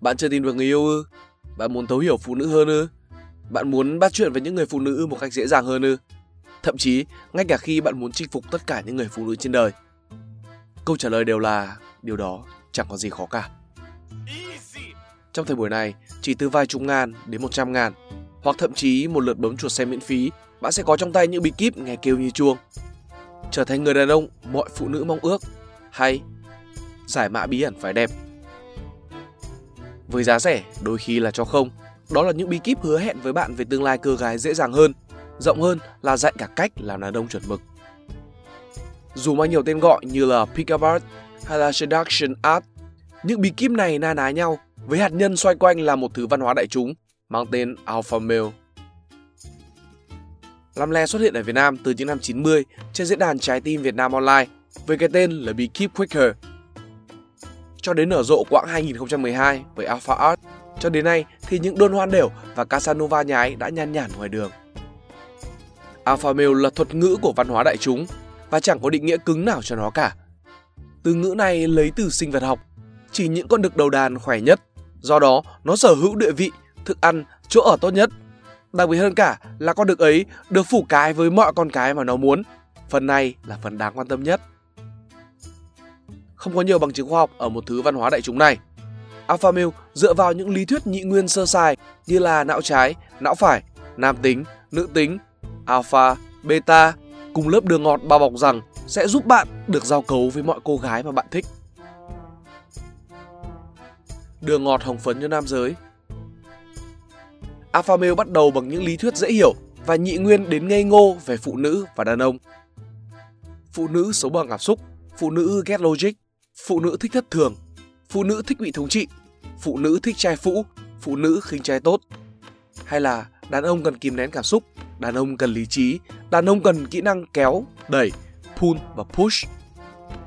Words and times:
Bạn 0.00 0.16
chưa 0.16 0.28
tìm 0.28 0.42
được 0.42 0.54
người 0.54 0.66
yêu 0.66 0.86
ư? 0.86 1.04
Bạn 1.58 1.72
muốn 1.72 1.86
thấu 1.86 1.98
hiểu 1.98 2.16
phụ 2.16 2.34
nữ 2.34 2.46
hơn 2.46 2.68
ư? 2.68 2.88
Bạn 3.50 3.70
muốn 3.70 3.98
bắt 3.98 4.12
chuyện 4.12 4.32
với 4.32 4.42
những 4.42 4.54
người 4.54 4.66
phụ 4.66 4.80
nữ 4.80 5.06
một 5.10 5.16
cách 5.20 5.32
dễ 5.32 5.46
dàng 5.46 5.66
hơn 5.66 5.82
ư? 5.82 5.96
Thậm 6.62 6.76
chí, 6.76 7.04
ngay 7.32 7.44
cả 7.48 7.56
khi 7.56 7.80
bạn 7.80 8.00
muốn 8.00 8.12
chinh 8.12 8.28
phục 8.28 8.50
tất 8.50 8.66
cả 8.66 8.80
những 8.80 8.96
người 8.96 9.08
phụ 9.08 9.26
nữ 9.26 9.36
trên 9.36 9.52
đời. 9.52 9.70
Câu 10.84 10.96
trả 10.96 11.08
lời 11.08 11.24
đều 11.24 11.38
là 11.38 11.76
điều 12.02 12.16
đó 12.16 12.44
chẳng 12.72 12.86
có 12.90 12.96
gì 12.96 13.10
khó 13.10 13.26
cả. 13.26 13.50
Trong 15.32 15.46
thời 15.46 15.56
buổi 15.56 15.70
này, 15.70 15.94
chỉ 16.22 16.34
từ 16.34 16.48
vài 16.48 16.66
chục 16.66 16.82
ngàn 16.82 17.12
đến 17.26 17.42
một 17.42 17.52
trăm 17.52 17.72
ngàn, 17.72 17.92
hoặc 18.42 18.56
thậm 18.58 18.72
chí 18.72 19.08
một 19.08 19.20
lượt 19.20 19.38
bấm 19.38 19.56
chuột 19.56 19.72
xem 19.72 19.90
miễn 19.90 20.00
phí, 20.00 20.30
bạn 20.60 20.72
sẽ 20.72 20.82
có 20.82 20.96
trong 20.96 21.12
tay 21.12 21.28
những 21.28 21.42
bí 21.42 21.52
kíp 21.58 21.76
nghe 21.76 21.96
kêu 21.96 22.18
như 22.18 22.30
chuông. 22.30 22.56
Trở 23.50 23.64
thành 23.64 23.84
người 23.84 23.94
đàn 23.94 24.08
ông 24.08 24.28
mọi 24.52 24.68
phụ 24.76 24.88
nữ 24.88 25.04
mong 25.04 25.18
ước, 25.22 25.42
hay 25.90 26.20
giải 27.06 27.28
mã 27.28 27.46
bí 27.46 27.62
ẩn 27.62 27.74
phải 27.80 27.92
đẹp 27.92 28.10
với 30.08 30.24
giá 30.24 30.38
rẻ, 30.38 30.62
đôi 30.82 30.98
khi 30.98 31.20
là 31.20 31.30
cho 31.30 31.44
không. 31.44 31.70
Đó 32.10 32.22
là 32.22 32.32
những 32.32 32.48
bí 32.48 32.58
kíp 32.58 32.82
hứa 32.82 32.98
hẹn 32.98 33.20
với 33.20 33.32
bạn 33.32 33.54
về 33.54 33.64
tương 33.64 33.82
lai 33.82 33.98
cơ 33.98 34.16
gái 34.16 34.38
dễ 34.38 34.54
dàng 34.54 34.72
hơn, 34.72 34.92
rộng 35.38 35.62
hơn 35.62 35.78
là 36.02 36.16
dạy 36.16 36.32
cả 36.38 36.46
cách 36.56 36.72
làm 36.76 37.00
đàn 37.00 37.14
ông 37.14 37.28
chuẩn 37.28 37.42
mực. 37.46 37.60
Dù 39.14 39.34
mang 39.34 39.50
nhiều 39.50 39.62
tên 39.62 39.78
gọi 39.78 40.00
như 40.02 40.24
là 40.24 40.44
Pickup 40.44 40.82
Art 40.82 41.04
hay 41.44 41.58
là 41.58 41.72
Seduction 41.72 42.34
Art, 42.42 42.64
những 43.24 43.40
bí 43.40 43.50
kíp 43.50 43.70
này 43.70 43.98
na 43.98 44.14
ná 44.14 44.30
nhau 44.30 44.58
với 44.86 44.98
hạt 44.98 45.12
nhân 45.12 45.36
xoay 45.36 45.54
quanh 45.54 45.80
là 45.80 45.96
một 45.96 46.14
thứ 46.14 46.26
văn 46.26 46.40
hóa 46.40 46.54
đại 46.54 46.66
chúng 46.66 46.94
mang 47.32 47.46
tên 47.46 47.74
Alpha 47.84 48.18
Male. 48.18 48.50
Lam 50.74 50.90
Le 50.90 51.06
xuất 51.06 51.22
hiện 51.22 51.34
ở 51.34 51.42
Việt 51.42 51.52
Nam 51.52 51.76
từ 51.76 51.94
những 51.96 52.08
năm 52.08 52.18
90 52.18 52.64
trên 52.92 53.06
diễn 53.06 53.18
đàn 53.18 53.38
Trái 53.38 53.60
tim 53.60 53.82
Việt 53.82 53.94
Nam 53.94 54.12
Online 54.12 54.46
với 54.86 54.98
cái 54.98 55.08
tên 55.12 55.30
là 55.30 55.52
Bí 55.52 55.66
kíp 55.66 55.90
Quicker 55.94 56.32
cho 57.82 57.94
đến 57.94 58.08
nở 58.08 58.22
rộ 58.22 58.44
quãng 58.50 58.66
2012 58.68 59.64
với 59.74 59.86
Alpha 59.86 60.14
Art. 60.14 60.40
Cho 60.80 60.90
đến 60.90 61.04
nay 61.04 61.24
thì 61.48 61.58
những 61.58 61.78
đôn 61.78 61.92
hoan 61.92 62.10
đều 62.10 62.30
và 62.54 62.64
Casanova 62.64 63.22
nhái 63.22 63.54
đã 63.54 63.68
nhan 63.68 63.92
nhản 63.92 64.10
ngoài 64.16 64.28
đường. 64.28 64.50
Alpha 66.04 66.32
Male 66.32 66.54
là 66.54 66.70
thuật 66.70 66.94
ngữ 66.94 67.16
của 67.22 67.32
văn 67.36 67.48
hóa 67.48 67.62
đại 67.62 67.76
chúng 67.80 68.06
và 68.50 68.60
chẳng 68.60 68.78
có 68.82 68.90
định 68.90 69.06
nghĩa 69.06 69.16
cứng 69.16 69.44
nào 69.44 69.62
cho 69.62 69.76
nó 69.76 69.90
cả. 69.90 70.14
Từ 71.02 71.14
ngữ 71.14 71.34
này 71.36 71.68
lấy 71.68 71.92
từ 71.96 72.10
sinh 72.10 72.30
vật 72.30 72.42
học, 72.42 72.58
chỉ 73.12 73.28
những 73.28 73.48
con 73.48 73.62
đực 73.62 73.76
đầu 73.76 73.90
đàn 73.90 74.18
khỏe 74.18 74.40
nhất, 74.40 74.60
do 75.00 75.18
đó 75.18 75.42
nó 75.64 75.76
sở 75.76 75.94
hữu 75.94 76.16
địa 76.16 76.32
vị, 76.32 76.50
thức 76.84 77.00
ăn, 77.00 77.24
chỗ 77.48 77.60
ở 77.60 77.76
tốt 77.80 77.90
nhất. 77.90 78.10
Đặc 78.72 78.88
biệt 78.88 78.98
hơn 78.98 79.14
cả 79.14 79.38
là 79.58 79.74
con 79.74 79.86
đực 79.86 79.98
ấy 79.98 80.24
được 80.50 80.62
phủ 80.62 80.86
cái 80.88 81.12
với 81.12 81.30
mọi 81.30 81.52
con 81.56 81.70
cái 81.70 81.94
mà 81.94 82.04
nó 82.04 82.16
muốn. 82.16 82.42
Phần 82.88 83.06
này 83.06 83.34
là 83.46 83.58
phần 83.62 83.78
đáng 83.78 83.98
quan 83.98 84.08
tâm 84.08 84.22
nhất 84.22 84.40
không 86.42 86.56
có 86.56 86.62
nhiều 86.62 86.78
bằng 86.78 86.92
chứng 86.92 87.08
khoa 87.08 87.20
học 87.20 87.30
ở 87.38 87.48
một 87.48 87.66
thứ 87.66 87.82
văn 87.82 87.94
hóa 87.94 88.10
đại 88.10 88.20
chúng 88.20 88.38
này. 88.38 88.58
Alpha 89.26 89.50
male 89.50 89.66
dựa 89.94 90.14
vào 90.14 90.32
những 90.32 90.50
lý 90.50 90.64
thuyết 90.64 90.86
nhị 90.86 91.02
nguyên 91.02 91.28
sơ 91.28 91.46
sài 91.46 91.76
như 92.06 92.18
là 92.18 92.44
não 92.44 92.62
trái, 92.62 92.94
não 93.20 93.34
phải, 93.34 93.62
nam 93.96 94.16
tính, 94.22 94.44
nữ 94.70 94.88
tính, 94.94 95.18
alpha, 95.66 96.16
beta 96.42 96.92
cùng 97.34 97.48
lớp 97.48 97.64
đường 97.64 97.82
ngọt 97.82 98.00
bao 98.08 98.18
bọc 98.18 98.32
rằng 98.36 98.60
sẽ 98.86 99.06
giúp 99.06 99.26
bạn 99.26 99.48
được 99.66 99.84
giao 99.84 100.02
cấu 100.02 100.30
với 100.30 100.42
mọi 100.42 100.60
cô 100.64 100.76
gái 100.76 101.02
mà 101.02 101.12
bạn 101.12 101.26
thích. 101.30 101.46
Đường 104.40 104.64
ngọt 104.64 104.82
hồng 104.82 104.98
phấn 104.98 105.20
cho 105.20 105.28
nam 105.28 105.46
giới 105.46 105.74
Alpha 107.72 107.96
male 107.96 108.14
bắt 108.14 108.30
đầu 108.30 108.50
bằng 108.50 108.68
những 108.68 108.84
lý 108.84 108.96
thuyết 108.96 109.16
dễ 109.16 109.32
hiểu 109.32 109.54
và 109.86 109.96
nhị 109.96 110.16
nguyên 110.16 110.50
đến 110.50 110.68
ngây 110.68 110.84
ngô 110.84 111.16
về 111.26 111.36
phụ 111.36 111.56
nữ 111.56 111.86
và 111.96 112.04
đàn 112.04 112.18
ông. 112.18 112.38
Phụ 113.72 113.88
nữ 113.88 114.12
sống 114.12 114.32
bằng 114.32 114.48
cảm 114.48 114.58
xúc, 114.58 114.80
phụ 115.18 115.30
nữ 115.30 115.62
ghét 115.66 115.80
logic, 115.80 116.10
phụ 116.66 116.80
nữ 116.80 116.96
thích 117.00 117.12
thất 117.12 117.30
thường, 117.30 117.54
phụ 118.08 118.24
nữ 118.24 118.42
thích 118.46 118.60
bị 118.60 118.72
thống 118.72 118.88
trị, 118.88 119.06
phụ 119.60 119.78
nữ 119.78 119.98
thích 120.02 120.16
trai 120.18 120.36
phũ, 120.36 120.64
phụ 121.00 121.16
nữ 121.16 121.40
khinh 121.42 121.62
trai 121.62 121.80
tốt. 121.80 122.00
Hay 122.84 123.00
là 123.00 123.26
đàn 123.50 123.64
ông 123.64 123.82
cần 123.82 123.98
kìm 123.98 124.16
nén 124.16 124.30
cảm 124.30 124.44
xúc, 124.44 124.62
đàn 124.98 125.14
ông 125.14 125.36
cần 125.36 125.52
lý 125.52 125.66
trí, 125.66 125.98
đàn 126.30 126.46
ông 126.46 126.62
cần 126.62 126.86
kỹ 126.86 127.00
năng 127.00 127.24
kéo, 127.26 127.64
đẩy, 127.88 128.12
pull 128.56 128.78
và 128.96 129.04
push. 129.04 129.48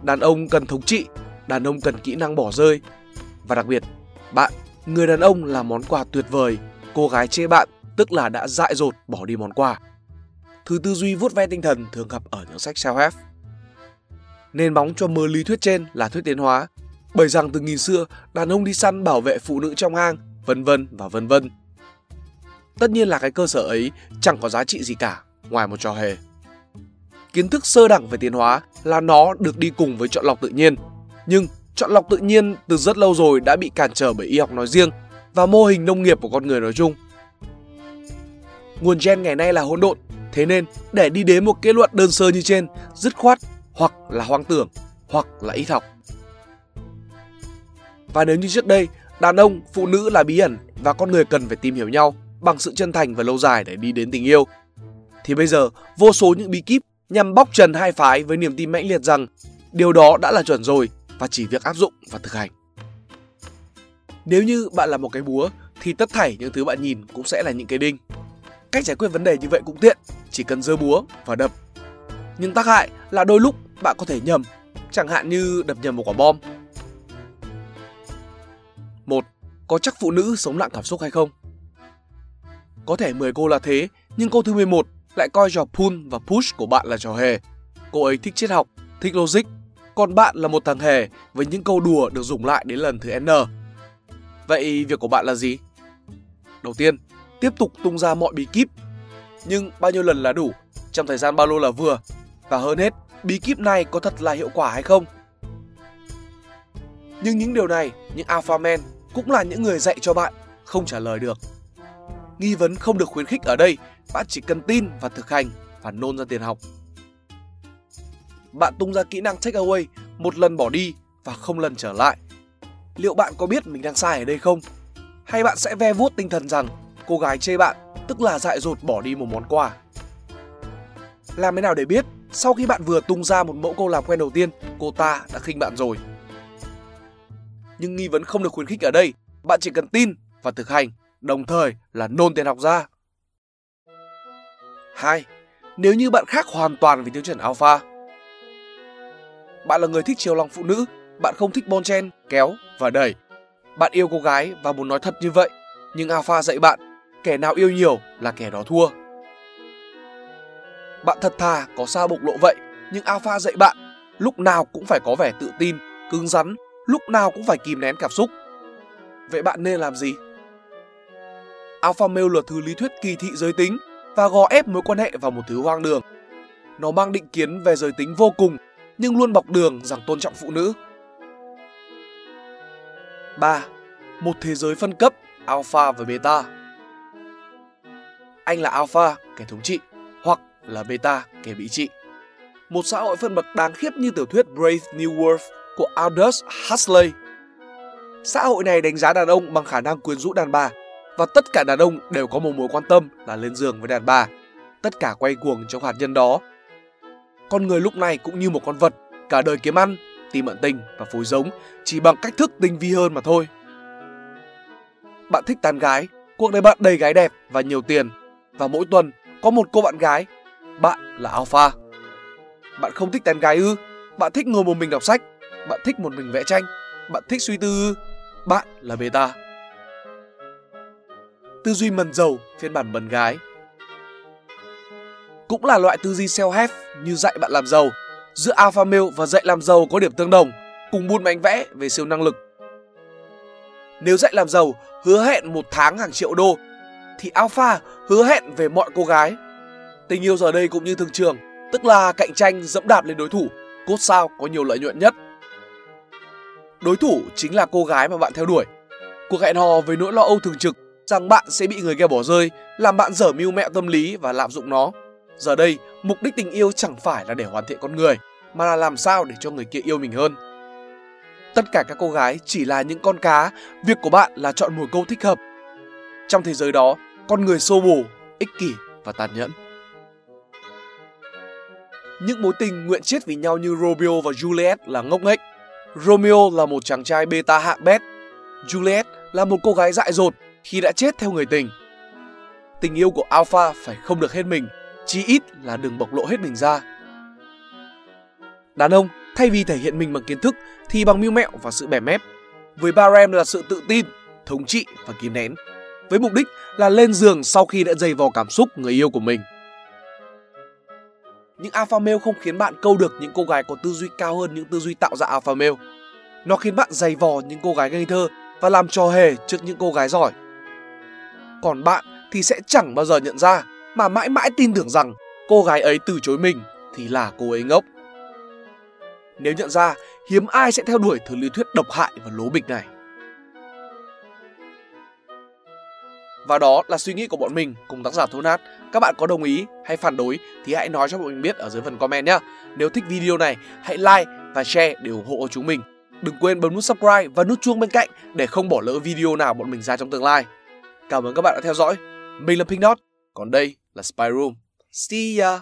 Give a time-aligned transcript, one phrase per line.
[0.04, 1.06] Đàn ông cần thống trị,
[1.48, 2.82] đàn ông cần kỹ năng bỏ rơi.
[3.48, 3.84] Và đặc biệt,
[4.34, 4.54] bạn,
[4.86, 6.58] người đàn ông là món quà tuyệt vời,
[6.96, 9.80] cô gái chê bạn tức là đã dại dột bỏ đi món quà.
[10.66, 13.12] Thứ tư duy vuốt ve tinh thần thường gặp ở những sách self-help
[14.56, 16.68] nền bóng cho mớ lý thuyết trên là thuyết tiến hóa,
[17.14, 20.18] bởi rằng từ nghìn xưa đàn ông đi săn bảo vệ phụ nữ trong hang,
[20.46, 21.50] vân vân và vân vân.
[22.80, 23.92] Tất nhiên là cái cơ sở ấy
[24.22, 26.18] chẳng có giá trị gì cả ngoài một trò hề.
[27.34, 30.42] Kiến thức sơ đẳng về tiến hóa là nó được đi cùng với chọn lọc
[30.42, 30.76] tự nhiên,
[31.28, 34.40] nhưng chọn lọc tự nhiên từ rất lâu rồi đã bị cản trở bởi y
[34.40, 34.90] học nói riêng
[35.36, 36.94] và mô hình nông nghiệp của con người nói chung.
[38.82, 39.98] Nguồn gen ngày nay là hỗn độn,
[40.32, 43.40] thế nên để đi đến một kết luận đơn sơ như trên, dứt khoát
[43.72, 44.68] hoặc là hoang tưởng
[45.10, 45.84] hoặc là ít học.
[48.14, 48.88] Và nếu như trước đây,
[49.20, 52.16] đàn ông, phụ nữ là bí ẩn và con người cần phải tìm hiểu nhau
[52.42, 54.48] bằng sự chân thành và lâu dài để đi đến tình yêu,
[55.24, 58.56] thì bây giờ vô số những bí kíp nhằm bóc trần hai phái với niềm
[58.56, 59.28] tin mãnh liệt rằng
[59.72, 62.50] điều đó đã là chuẩn rồi và chỉ việc áp dụng và thực hành.
[64.26, 65.50] Nếu như bạn là một cái búa
[65.82, 67.98] thì tất thảy những thứ bạn nhìn cũng sẽ là những cái đinh.
[68.72, 69.98] Cách giải quyết vấn đề như vậy cũng tiện,
[70.32, 71.52] chỉ cần giơ búa và đập.
[72.38, 74.44] Nhưng tác hại là đôi lúc bạn có thể nhầm,
[74.92, 76.38] chẳng hạn như đập nhầm một quả bom.
[79.06, 79.26] Một,
[79.68, 81.30] có chắc phụ nữ sống nặng cảm xúc hay không?
[82.86, 83.88] Có thể 10 cô là thế,
[84.18, 87.40] nhưng cô thứ 11 lại coi trò pull và push của bạn là trò hề.
[87.92, 88.68] Cô ấy thích triết học,
[89.02, 89.42] thích logic,
[89.96, 93.00] còn bạn là một thằng hề với những câu đùa được dùng lại đến lần
[93.00, 93.30] thứ N.
[94.48, 95.58] Vậy việc của bạn là gì?
[96.64, 96.98] Đầu tiên,
[97.42, 98.68] tiếp tục tung ra mọi bí kíp.
[99.46, 100.52] Nhưng bao nhiêu lần là đủ,
[100.92, 102.00] trong thời gian bao lâu là vừa?
[102.50, 105.06] Và hơn hết, bí kíp này có thật là hiệu quả hay không.
[107.24, 108.82] Nhưng những điều này, những alpha men
[109.14, 110.34] cũng là những người dạy cho bạn
[110.66, 111.38] không trả lời được.
[112.38, 113.78] Nghi vấn không được khuyến khích ở đây,
[114.14, 115.50] bạn chỉ cần tin và thực hành
[115.82, 116.58] và nôn ra tiền học.
[118.52, 119.86] Bạn tung ra kỹ năng take away
[120.18, 120.94] một lần bỏ đi
[121.24, 122.18] và không lần trở lại.
[122.96, 124.60] Liệu bạn có biết mình đang sai ở đây không?
[125.24, 126.68] Hay bạn sẽ ve vuốt tinh thần rằng
[127.08, 127.76] cô gái chê bạn
[128.08, 129.72] tức là dại dột bỏ đi một món quà?
[131.36, 134.04] Làm thế nào để biết sau khi bạn vừa tung ra một mẫu câu làm
[134.08, 134.50] quen đầu tiên,
[134.80, 135.98] cô ta đã khinh bạn rồi.
[137.80, 139.14] Nhưng nghi vấn không được khuyến khích ở đây,
[139.44, 140.92] bạn chỉ cần tin và thực hành,
[141.22, 142.88] đồng thời là nôn tiền học ra.
[144.96, 145.26] 2.
[145.78, 147.80] Nếu như bạn khác hoàn toàn với tiêu chuẩn alpha.
[149.68, 150.86] Bạn là người thích chiều lòng phụ nữ,
[151.22, 153.16] bạn không thích bon chen, kéo và đẩy.
[153.78, 155.50] Bạn yêu cô gái và muốn nói thật như vậy,
[155.96, 156.80] nhưng alpha dạy bạn,
[157.24, 158.88] kẻ nào yêu nhiều là kẻ đó thua.
[161.06, 162.56] Bạn thật thà có sao bộc lộ vậy,
[162.94, 163.78] nhưng alpha dạy bạn
[164.18, 165.78] lúc nào cũng phải có vẻ tự tin,
[166.12, 168.30] cứng rắn, lúc nào cũng phải kìm nén cảm xúc.
[169.30, 170.14] Vậy bạn nên làm gì?
[171.82, 173.78] Alpha male là thứ lý thuyết kỳ thị giới tính
[174.16, 176.02] và gò ép mối quan hệ vào một thứ hoang đường.
[176.80, 178.58] Nó mang định kiến về giới tính vô cùng
[178.98, 180.74] nhưng luôn bọc đường rằng tôn trọng phụ nữ.
[183.40, 183.66] 3.
[184.20, 185.14] Một thế giới phân cấp
[185.46, 186.44] Alpha và Beta
[188.44, 189.80] Anh là Alpha, kẻ thống trị,
[190.24, 191.90] hoặc là Beta, kẻ bị trị.
[192.70, 195.38] Một xã hội phân bậc đáng khiếp như tiểu thuyết Brave New World
[195.78, 197.12] của Aldous Huxley.
[198.24, 200.70] Xã hội này đánh giá đàn ông bằng khả năng quyến rũ đàn bà
[201.18, 203.88] và tất cả đàn ông đều có một mối quan tâm là lên giường với
[203.88, 204.28] đàn bà.
[204.82, 206.40] Tất cả quay cuồng trong hạt nhân đó.
[207.50, 208.94] Con người lúc này cũng như một con vật,
[209.30, 209.98] cả đời kiếm ăn,
[210.36, 211.50] tim ẩn tình và phối giống
[211.84, 213.48] chỉ bằng cách thức tinh vi hơn mà thôi.
[215.30, 218.10] Bạn thích tán gái, cuộc đời bạn đầy gái đẹp và nhiều tiền
[218.54, 219.12] và mỗi tuần
[219.42, 220.26] có một cô bạn gái.
[220.82, 221.72] Bạn là alpha.
[222.82, 223.76] Bạn không thích tán gái ư?
[224.18, 225.22] Bạn thích ngồi một mình đọc sách?
[225.70, 226.64] Bạn thích một mình vẽ tranh?
[227.12, 227.96] Bạn thích suy tư ư?
[228.46, 229.34] Bạn là beta.
[231.64, 233.38] Tư duy mần dầu phiên bản mần gái
[235.48, 236.68] cũng là loại tư duy self-help
[237.04, 237.90] như dạy bạn làm giàu.
[238.36, 240.52] Giữa alpha male và dạy làm giàu có điểm tương đồng,
[240.92, 242.36] cùng buôn bánh vẽ về siêu năng lực.
[244.02, 246.58] Nếu dạy làm giàu hứa hẹn một tháng hàng triệu đô,
[247.20, 249.36] thì alpha hứa hẹn về mọi cô gái.
[250.08, 251.38] Tình yêu giờ đây cũng như thương trường,
[251.72, 253.48] tức là cạnh tranh dẫm đạp lên đối thủ,
[253.88, 255.14] cốt sao có nhiều lợi nhuận nhất.
[256.82, 258.66] Đối thủ chính là cô gái mà bạn theo đuổi.
[259.30, 260.76] Cuộc hẹn hò với nỗi lo âu thường trực
[261.08, 264.16] rằng bạn sẽ bị người kia bỏ rơi, làm bạn dở mưu mẹo tâm lý
[264.16, 264.92] và lạm dụng nó.
[265.38, 268.18] Giờ đây, mục đích tình yêu chẳng phải là để hoàn thiện con người,
[268.54, 270.36] mà là làm sao để cho người kia yêu mình hơn.
[271.56, 273.52] Tất cả các cô gái chỉ là những con cá,
[273.86, 275.38] việc của bạn là chọn mồi câu thích hợp.
[276.28, 276.96] Trong thế giới đó,
[277.28, 278.04] con người xô bồ,
[278.40, 278.72] ích kỷ
[279.04, 279.52] và tàn nhẫn.
[282.22, 285.40] Những mối tình nguyện chết vì nhau như Romeo và Juliet là ngốc nghếch.
[285.96, 288.02] Romeo là một chàng trai beta hạng bét.
[288.68, 289.04] Juliet
[289.34, 291.70] là một cô gái dại dột khi đã chết theo người tình.
[292.82, 294.68] Tình yêu của Alpha phải không được hết mình,
[295.06, 296.82] chí ít là đừng bộc lộ hết mình ra.
[298.76, 300.56] Đàn ông thay vì thể hiện mình bằng kiến thức
[300.90, 302.22] thì bằng mưu mẹo và sự bẻ mép.
[302.76, 304.06] Với Barem là sự tự tin,
[304.46, 305.56] thống trị và kìm nén.
[306.10, 306.48] Với mục đích
[306.78, 309.42] là lên giường sau khi đã dày vò cảm xúc người yêu của mình.
[311.58, 314.40] Những alpha male không khiến bạn câu được những cô gái có tư duy cao
[314.40, 315.76] hơn những tư duy tạo ra alpha male.
[316.46, 318.28] Nó khiến bạn dày vò những cô gái ngây thơ
[318.60, 320.32] và làm trò hề trước những cô gái giỏi.
[321.64, 323.64] Còn bạn thì sẽ chẳng bao giờ nhận ra
[323.96, 325.14] mà mãi mãi tin tưởng rằng
[325.48, 326.62] cô gái ấy từ chối mình
[326.96, 327.84] thì là cô ấy ngốc.
[329.40, 329.96] Nếu nhận ra,
[330.30, 332.84] hiếm ai sẽ theo đuổi thứ lý thuyết độc hại và lố bịch này.
[336.48, 338.62] Và đó là suy nghĩ của bọn mình cùng tác giả Thôn nát.
[338.94, 341.58] Các bạn có đồng ý hay phản đối thì hãy nói cho bọn mình biết
[341.58, 342.40] ở dưới phần comment nhé.
[342.78, 344.26] Nếu thích video này, hãy like
[344.56, 345.82] và share để ủng hộ chúng mình.
[346.22, 349.36] Đừng quên bấm nút subscribe và nút chuông bên cạnh để không bỏ lỡ video
[349.36, 350.46] nào bọn mình ra trong tương lai.
[351.10, 351.96] Cảm ơn các bạn đã theo dõi.
[352.42, 352.98] Mình là Pink Dot,
[353.36, 354.56] còn đây là Spy Room.
[354.92, 355.62] See ya!